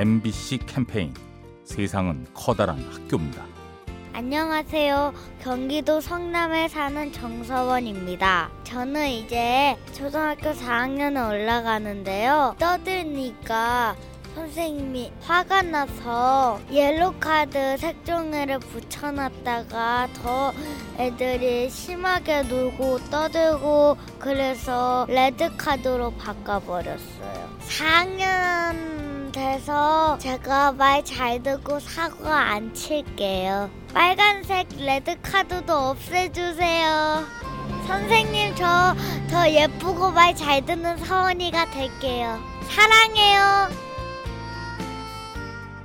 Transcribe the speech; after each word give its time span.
MBC 0.00 0.60
캠페인 0.64 1.12
세상은 1.62 2.26
커다란 2.32 2.78
학교입니다. 2.90 3.44
안녕하세요. 4.14 5.12
경기도 5.42 6.00
성남에 6.00 6.68
사는 6.68 7.12
정서원입니다. 7.12 8.48
저는 8.64 9.10
이제 9.10 9.76
초등학교 9.92 10.52
4학년에 10.52 11.28
올라가는데요. 11.28 12.56
떠드니까 12.58 13.94
선생님이 14.34 15.12
화가 15.20 15.60
나서 15.60 16.58
옐로 16.72 17.12
카드 17.20 17.76
색종이를 17.76 18.58
붙여놨다가 18.58 20.08
더 20.14 20.54
애들이 20.96 21.68
심하게 21.68 22.40
놀고 22.44 23.10
떠들고 23.10 23.98
그래서 24.18 25.04
레드 25.10 25.54
카드로 25.58 26.12
바꿔버렸어요. 26.12 27.50
4학년 27.68 29.09
돼서 29.32 30.18
제가 30.18 30.72
말 30.72 31.04
잘 31.04 31.42
듣고 31.42 31.80
사고 31.80 32.26
안 32.28 32.72
칠게요. 32.74 33.70
빨간색 33.94 34.68
레드 34.78 35.20
카드도 35.22 35.72
없애주세요. 35.72 37.24
선생님 37.86 38.54
저 38.56 38.94
더 39.30 39.48
예쁘고 39.48 40.10
말 40.10 40.34
잘 40.34 40.64
듣는 40.66 40.96
서원이가 40.98 41.70
될게요. 41.70 42.38
사랑해요. 42.68 43.68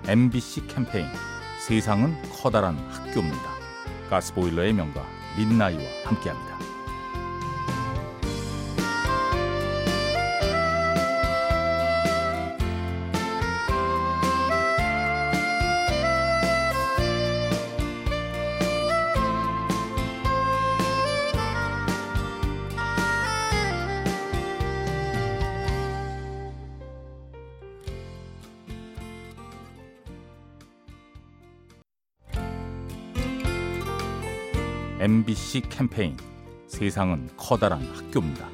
MBC 0.07 0.67
캠페인 0.67 1.07
세상은 1.59 2.15
커다란 2.31 2.77
학교입니다. 2.91 3.41
가스보일러의 4.09 4.73
명가 4.73 5.03
민나이와 5.37 5.81
함께합니다. 6.05 6.55
MBC 35.05 35.61
캠페인 35.69 36.17
세상은 36.65 37.29
커다란 37.37 37.79
학교입니다. 37.93 38.47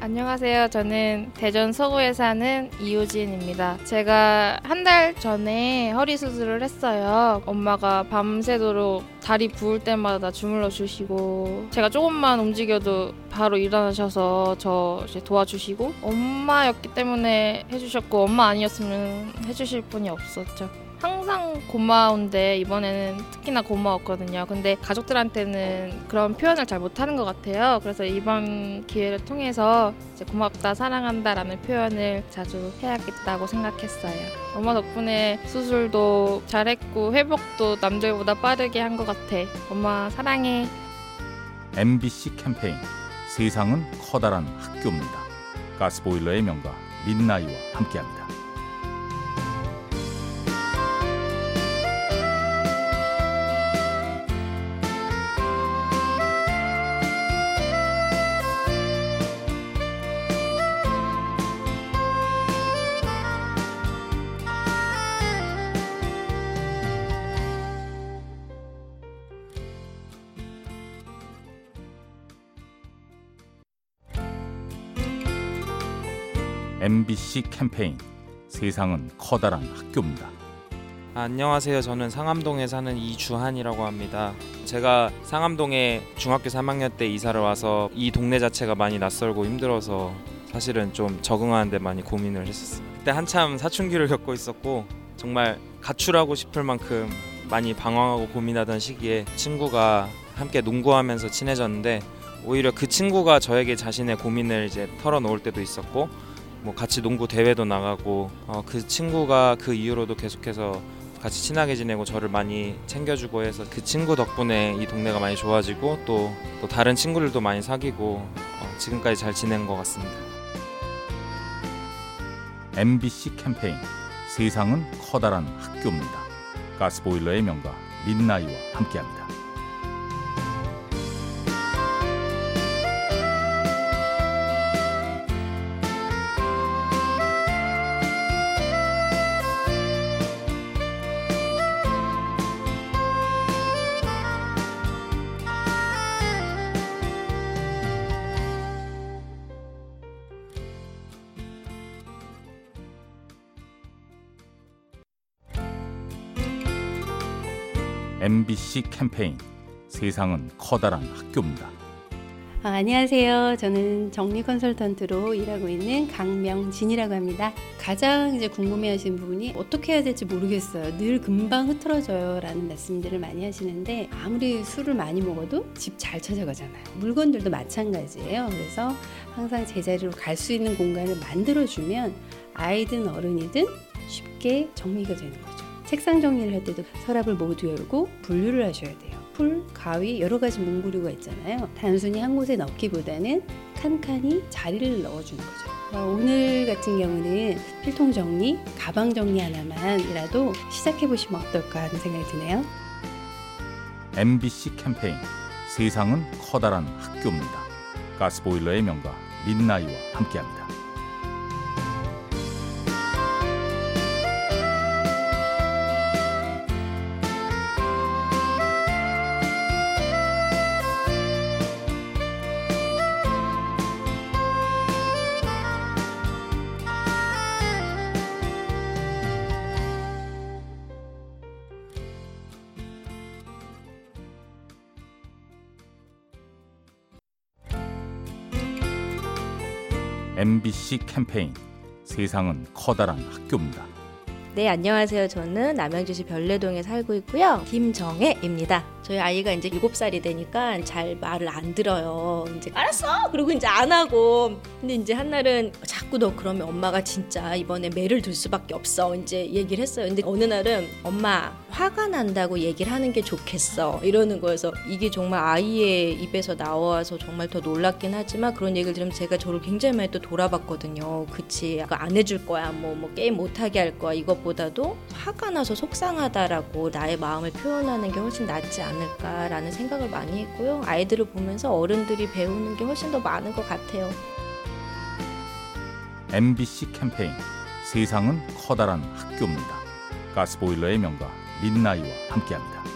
안녕하세요. 0.00 0.66
저는 0.70 1.30
대전 1.34 1.72
서구에 1.72 2.12
사는 2.12 2.68
이효진입니다. 2.80 3.78
제가 3.84 4.58
한 4.64 4.82
달 4.82 5.14
전에 5.14 5.92
허리 5.92 6.16
수술을 6.16 6.60
했어요. 6.64 7.40
엄마가 7.46 8.02
밤새도록 8.04 9.04
다리 9.22 9.46
부을 9.46 9.78
때마다 9.78 10.32
주물러 10.32 10.70
주시고 10.70 11.68
제가 11.70 11.88
조금만 11.88 12.40
움직여도 12.40 13.12
바로 13.30 13.56
일어나셔서 13.56 14.56
저 14.58 15.06
도와주시고 15.24 15.94
엄마였기 16.02 16.94
때문에 16.94 17.64
해주셨고 17.70 18.24
엄마 18.24 18.48
아니었으면 18.48 19.34
해주실 19.46 19.82
분이 19.82 20.08
없었죠. 20.08 20.68
항상 21.00 21.60
고마운데 21.68 22.56
이번에는 22.58 23.18
특히나 23.30 23.60
고마웠거든요. 23.62 24.46
근데 24.48 24.76
가족들한테는 24.76 26.06
그런 26.08 26.34
표현을 26.34 26.64
잘 26.66 26.78
못하는 26.78 27.16
것 27.16 27.24
같아요. 27.24 27.80
그래서 27.82 28.04
이번 28.04 28.86
기회를 28.86 29.24
통해서 29.24 29.92
이제 30.14 30.24
고맙다, 30.24 30.74
사랑한다라는 30.74 31.60
표현을 31.62 32.24
자주 32.30 32.72
해야겠다고 32.82 33.46
생각했어요. 33.46 34.14
엄마 34.54 34.72
덕분에 34.72 35.38
수술도 35.46 36.42
잘했고 36.46 37.12
회복도 37.12 37.76
남들보다 37.80 38.34
빠르게 38.34 38.80
한 38.80 38.96
것 38.96 39.04
같아. 39.06 39.36
엄마 39.70 40.08
사랑해. 40.08 40.66
MBC 41.76 42.36
캠페인 42.36 42.74
세상은 43.28 43.84
커다란 44.00 44.46
학교입니다. 44.58 45.18
가스보일러의 45.78 46.40
명가 46.40 46.72
민나이와 47.06 47.50
함께합니다. 47.74 48.26
MBC 76.86 77.42
캠페인 77.50 77.98
세상은 78.46 79.10
커다란 79.18 79.60
학교입니다. 79.74 80.30
안녕하세요. 81.14 81.82
저는 81.82 82.10
상암동에 82.10 82.68
사는 82.68 82.96
이주한이라고 82.96 83.84
합니다. 83.84 84.34
제가 84.66 85.10
상암동에 85.24 86.02
중학교 86.16 86.44
3학년 86.44 86.96
때 86.96 87.08
이사를 87.08 87.40
와서 87.40 87.90
이 87.92 88.12
동네 88.12 88.38
자체가 88.38 88.76
많이 88.76 89.00
낯설고 89.00 89.46
힘들어서 89.46 90.14
사실은 90.52 90.92
좀 90.92 91.18
적응하는데 91.22 91.76
많이 91.80 92.02
고민을 92.02 92.46
했었어요. 92.46 92.86
그때 92.98 93.10
한참 93.10 93.58
사춘기를 93.58 94.06
겪고 94.06 94.32
있었고 94.32 94.86
정말 95.16 95.58
가출하고 95.80 96.36
싶을 96.36 96.62
만큼 96.62 97.10
많이 97.50 97.74
방황하고 97.74 98.28
고민하던 98.28 98.78
시기에 98.78 99.24
친구가 99.34 100.08
함께 100.36 100.60
농구하면서 100.60 101.30
친해졌는데 101.32 102.00
오히려 102.44 102.70
그 102.70 102.86
친구가 102.86 103.40
저에게 103.40 103.74
자신의 103.74 104.18
고민을 104.18 104.66
이제 104.66 104.88
털어놓을 105.02 105.40
때도 105.40 105.60
있었고 105.60 106.08
뭐 106.62 106.74
같이 106.74 107.00
농구 107.00 107.28
대회도 107.28 107.64
나가고 107.64 108.30
어, 108.46 108.62
그 108.66 108.86
친구가 108.86 109.56
그 109.60 109.74
이후로도 109.74 110.16
계속해서 110.16 110.80
같이 111.20 111.42
친하게 111.42 111.74
지내고 111.74 112.04
저를 112.04 112.28
많이 112.28 112.78
챙겨주고 112.86 113.42
해서 113.42 113.64
그 113.70 113.82
친구 113.82 114.16
덕분에 114.16 114.76
이 114.80 114.86
동네가 114.86 115.18
많이 115.18 115.34
좋아지고 115.36 116.00
또, 116.06 116.32
또 116.60 116.68
다른 116.68 116.94
친구들도 116.94 117.40
많이 117.40 117.62
사귀고 117.62 118.16
어, 118.16 118.78
지금까지 118.78 119.20
잘 119.20 119.34
지낸 119.34 119.66
것 119.66 119.76
같습니다. 119.76 120.12
MBC 122.76 123.36
캠페인 123.36 123.74
세상은 124.28 124.84
커다란 125.00 125.46
학교입니다. 125.58 126.26
가스보일러의 126.78 127.42
명가 127.42 127.74
민나이와 128.06 128.52
함께합니다. 128.74 129.35
MBC 158.26 158.82
캠페인 158.90 159.38
세상은 159.86 160.50
커다란 160.58 161.00
학교입니다. 161.14 161.70
아, 162.64 162.70
안녕하세요. 162.70 163.54
저는 163.56 164.10
정리 164.10 164.42
컨설턴트로 164.42 165.32
일하고 165.34 165.68
있는 165.68 166.08
강명진이라고 166.08 167.14
합니다. 167.14 167.52
가장 167.80 168.34
이제 168.34 168.48
궁금해하시는 168.48 169.16
부분이 169.16 169.52
어떻게 169.56 169.92
해야 169.92 170.02
될지 170.02 170.24
모르겠어요. 170.24 170.98
늘 170.98 171.20
금방 171.20 171.68
흐트러져요라는 171.68 172.66
말씀들을 172.66 173.16
많이 173.20 173.44
하시는데 173.44 174.10
아무리 174.24 174.64
술을 174.64 174.94
많이 174.94 175.20
먹어도 175.20 175.72
집 175.74 175.96
잘 175.96 176.20
찾아가잖아요. 176.20 176.82
물건들도 176.96 177.48
마찬가지예요. 177.48 178.48
그래서 178.50 178.92
항상 179.36 179.64
제자리로 179.64 180.10
갈 180.10 180.36
수 180.36 180.52
있는 180.52 180.76
공간을 180.76 181.20
만들어주면 181.20 182.12
아이든 182.54 183.06
어른이든 183.06 183.66
쉽게 184.08 184.68
정리가 184.74 185.14
되는 185.14 185.30
거죠. 185.42 185.55
책상 185.86 186.20
정리를 186.20 186.52
할 186.52 186.64
때도 186.64 186.84
서랍을 187.06 187.34
모두 187.34 187.68
열고 187.68 188.08
분류를 188.22 188.66
하셔야 188.66 188.96
돼요. 188.98 189.16
풀, 189.32 189.62
가위 189.72 190.20
여러 190.20 190.40
가지 190.40 190.58
문구류가 190.58 191.10
있잖아요. 191.12 191.68
단순히 191.78 192.20
한 192.20 192.34
곳에 192.34 192.56
넣기보다는 192.56 193.42
칸칸이 193.76 194.44
자리를 194.50 195.02
넣어주는 195.02 195.42
거죠. 195.44 195.76
어, 195.96 196.06
오늘 196.06 196.66
같은 196.66 196.98
경우는 196.98 197.56
필통 197.84 198.12
정리, 198.12 198.58
가방 198.78 199.12
정리 199.14 199.38
하나만이라도 199.40 200.52
시작해 200.72 201.06
보시면 201.06 201.40
어떨까 201.40 201.84
하는 201.84 201.98
생각이 201.98 202.24
드네요. 202.32 202.64
MBC 204.16 204.76
캠페인 204.76 205.14
세상은 205.68 206.24
커다란 206.40 206.86
학교입니다. 206.98 207.66
가스보일러의 208.18 208.82
명가 208.82 209.14
민나이와 209.46 209.92
함께합니다. 210.14 210.66
MBC 240.36 240.98
캠페인 241.06 241.54
세상은 242.04 242.66
커다란 242.74 243.18
학교입니다. 243.30 243.82
네, 244.54 244.68
안녕하세요. 244.68 245.28
저는 245.28 245.76
남양주시 245.76 246.24
별내동에 246.26 246.82
살고 246.82 247.14
있고요. 247.14 247.62
김정혜입니다. 247.66 248.84
저희 249.06 249.20
아이가 249.20 249.52
이제 249.52 249.70
7살이 249.70 250.20
되니까 250.20 250.80
잘 250.82 251.14
말을 251.14 251.48
안 251.48 251.72
들어요. 251.76 252.44
이제 252.56 252.72
알았어! 252.74 253.30
그리고 253.30 253.52
이제 253.52 253.64
안 253.64 253.92
하고. 253.92 254.60
근데 254.80 254.94
이제 254.94 255.14
한날은 255.14 255.72
자꾸 255.86 256.18
너 256.18 256.34
그러면 256.34 256.66
엄마가 256.66 257.04
진짜 257.04 257.54
이번에 257.54 257.88
매를 257.90 258.20
둘 258.20 258.34
수밖에 258.34 258.74
없어. 258.74 259.14
이제 259.14 259.48
얘기를 259.48 259.80
했어요. 259.80 260.08
근데 260.08 260.22
어느 260.24 260.42
날은 260.42 260.88
엄마 261.04 261.56
화가 261.70 262.08
난다고 262.08 262.58
얘기를 262.58 262.90
하는 262.90 263.12
게 263.12 263.22
좋겠어. 263.22 264.00
이러는 264.02 264.40
거여서 264.40 264.72
이게 264.88 265.08
정말 265.08 265.38
아이의 265.38 266.14
입에서 266.14 266.56
나와서 266.56 267.16
정말 267.16 267.46
더 267.46 267.60
놀랍긴 267.60 268.12
하지만 268.12 268.54
그런 268.54 268.76
얘기를 268.76 268.92
들으면 268.92 269.14
제가 269.14 269.38
저를 269.38 269.60
굉장히 269.60 269.96
많이 269.96 270.10
또 270.10 270.18
돌아봤거든요. 270.18 271.26
그치. 271.26 271.80
안 271.88 272.16
해줄 272.16 272.44
거야. 272.44 272.72
뭐, 272.72 272.96
뭐 272.96 273.08
게임 273.14 273.36
못하게 273.36 273.78
할 273.78 273.98
거야. 274.00 274.14
이것보다도 274.14 274.96
화가 275.12 275.50
나서 275.50 275.76
속상하다라고 275.76 276.90
나의 276.90 277.18
마음을 277.18 277.52
표현하는 277.52 278.10
게 278.10 278.18
훨씬 278.18 278.46
낫지 278.46 278.82
않 278.82 278.95
을까라는 279.00 279.72
생각을 279.72 280.08
많이 280.08 280.42
했고요. 280.42 280.82
아이들을 280.84 281.26
보면서 281.26 281.72
어른들이 281.72 282.30
배우는 282.30 282.76
게 282.76 282.84
훨씬 282.84 283.10
더 283.10 283.20
많은 283.20 283.52
것 283.54 283.66
같아요. 283.68 284.10
MBC 286.32 286.92
캠페인 286.92 287.32
세상은 287.84 288.40
커다란 288.66 289.02
학교입니다. 289.14 289.76
가스보일러의 290.34 290.98
명가 290.98 291.30
민나이와 291.62 292.06
함께합니다. 292.30 292.95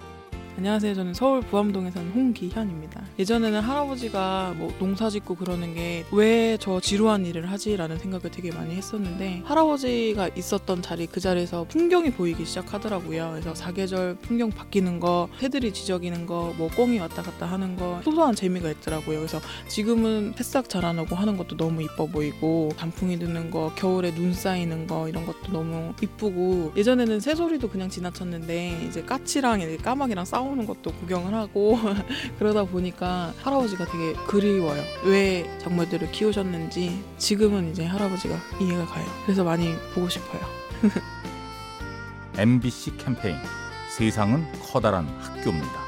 안녕하세요. 0.57 0.93
저는 0.93 1.13
서울 1.15 1.41
부암동에 1.41 1.89
사는 1.89 2.11
홍기현입니다. 2.11 3.01
예전에는 3.17 3.61
할아버지가 3.61 4.53
뭐 4.57 4.71
농사 4.77 5.09
짓고 5.09 5.35
그러는 5.35 5.73
게 5.73 6.05
왜 6.11 6.57
저 6.59 6.79
지루한 6.79 7.25
일을 7.25 7.49
하지라는 7.49 7.97
생각을 7.97 8.29
되게 8.29 8.51
많이 8.51 8.75
했었는데 8.75 9.41
할아버지가 9.45 10.29
있었던 10.35 10.81
자리 10.83 11.07
그 11.07 11.19
자리에서 11.19 11.63
풍경이 11.69 12.11
보이기 12.11 12.45
시작하더라고요. 12.45 13.29
그래서 13.31 13.55
사계절 13.55 14.17
풍경 14.21 14.49
바뀌는 14.51 14.99
거, 14.99 15.29
새들이 15.39 15.73
지저귀는 15.73 16.25
거, 16.27 16.53
뭐 16.57 16.69
꽁이 16.75 16.99
왔다 16.99 17.23
갔다 17.23 17.45
하는 17.47 17.75
거 17.77 17.99
소소한 18.03 18.35
재미가 18.35 18.69
있더라고요. 18.71 19.17
그래서 19.17 19.39
지금은 19.67 20.33
새싹 20.35 20.69
자라나고 20.69 21.15
하는 21.15 21.37
것도 21.37 21.57
너무 21.57 21.81
이뻐 21.81 22.05
보이고 22.05 22.69
단풍이 22.77 23.17
드는 23.17 23.49
거, 23.49 23.71
겨울에 23.75 24.13
눈 24.13 24.33
쌓이는 24.33 24.85
거 24.85 25.07
이런 25.09 25.25
것도 25.25 25.51
너무 25.51 25.93
이쁘고 26.03 26.73
예전에는 26.75 27.19
새소리도 27.19 27.69
그냥 27.69 27.89
지나쳤는데 27.89 28.85
이제 28.87 29.01
까치랑 29.01 29.61
까마귀랑 29.81 30.25
싸 30.25 30.40
우는 30.41 30.65
것도 30.65 30.91
구경을 30.91 31.33
하고 31.33 31.77
그러다 32.39 32.63
보니까 32.63 33.33
할아버지가 33.41 33.85
되게 33.85 34.13
그리워요. 34.27 34.81
왜 35.05 35.45
작물들을 35.59 36.11
키우셨는지 36.11 37.03
지금은 37.17 37.71
이제 37.71 37.85
할아버지가 37.85 38.35
이해가 38.59 38.85
가요. 38.85 39.05
그래서 39.25 39.43
많이 39.43 39.75
보고 39.93 40.09
싶어요. 40.09 40.41
MBC 42.37 42.97
캠페인 42.97 43.35
세상은 43.89 44.45
커다란 44.61 45.07
학교입니다. 45.19 45.81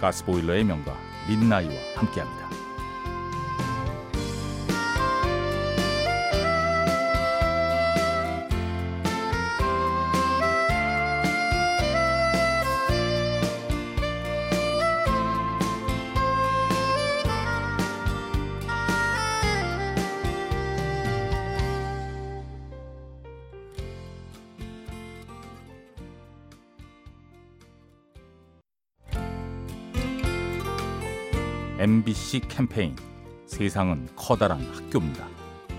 가스보일러의 0.00 0.64
명가 0.64 0.96
민나이와 1.28 1.72
함께합니다. 1.96 2.61
MBC 31.82 32.42
캠페인 32.46 32.94
세상은 33.44 34.06
커다란 34.14 34.60
학교입니다. 34.72 35.26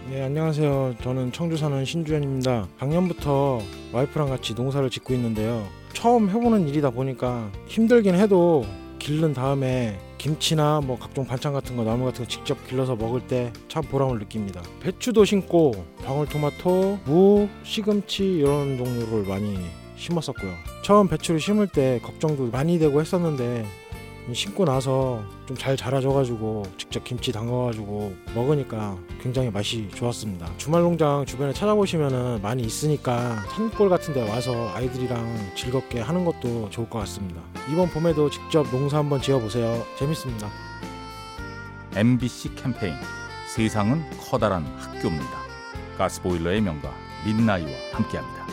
네, 0.10 0.22
안녕하세요. 0.24 0.96
저는 1.02 1.32
청주 1.32 1.56
사는 1.56 1.86
신주현입니다. 1.86 2.68
작년부터 2.78 3.62
와이프랑 3.94 4.28
같이 4.28 4.54
농사를 4.54 4.90
짓고 4.90 5.14
있는데요. 5.14 5.66
처음 5.94 6.30
해보는 6.30 6.68
일이다 6.68 6.90
보니까 6.90 7.50
힘들긴 7.68 8.16
해도 8.16 8.66
기른 9.00 9.34
다음에 9.34 9.98
김치나 10.18 10.82
뭐 10.84 11.00
각종 11.00 11.26
반찬 11.26 11.54
같은 11.54 11.78
거 11.78 11.86
나물 11.86 12.08
같은 12.08 12.26
거 12.26 12.30
직접 12.30 12.68
길러서 12.68 12.98
먹을 12.98 13.26
때 13.26 13.54
참 13.70 13.82
보람을 13.84 14.20
느낍니다. 14.20 14.62
배추도 14.82 15.24
심고 15.24 15.86
방울토마토, 16.04 17.00
무, 17.06 17.48
시금치 17.64 18.40
이런 18.40 18.78
종류를 18.78 19.24
많이 19.24 19.58
심었었고요. 19.96 20.52
처음 20.84 21.08
배추를 21.08 21.40
심을 21.40 21.66
때 21.68 22.02
걱정도 22.04 22.48
많이 22.48 22.78
되고 22.78 23.00
했었는데 23.00 23.66
심고 24.32 24.66
나서 24.66 25.24
좀 25.46 25.58
잘 25.58 25.78
자라져가지고 25.78 26.64
직접 26.78 27.04
김치 27.04 27.32
담가가지고 27.32 28.16
먹으니까 28.36 28.98
굉장히 29.22 29.50
맛이 29.50 29.90
좋았습니다. 29.96 30.50
주말 30.58 30.82
농장 30.82 31.26
주변에 31.26 31.54
찾아보시면은 31.54 32.42
많이 32.42 32.64
있으니까 32.64 33.44
산골 33.56 33.90
같은 33.90 34.14
데 34.14 34.28
와서 34.30 34.72
아이들이랑 34.74 35.54
즐겁게 35.56 36.00
하는 36.02 36.26
것도 36.26 36.70
좋을 36.70 36.90
것 36.90 37.00
같습니다. 37.00 37.42
이번 37.72 37.90
봄에도 37.90 38.30
직접 38.30 38.70
농사 38.72 38.98
한번 38.98 39.22
지어보세요. 39.22 39.86
재밌습니다. 39.98 40.50
MBC 41.96 42.56
캠페인 42.56 42.96
세상은 43.56 44.04
커다란 44.20 44.66
학교입니다. 44.78 45.44
가스보일러의 45.98 46.62
명가 46.62 46.92
민나이와 47.26 47.70
함께합니다. 47.94 48.53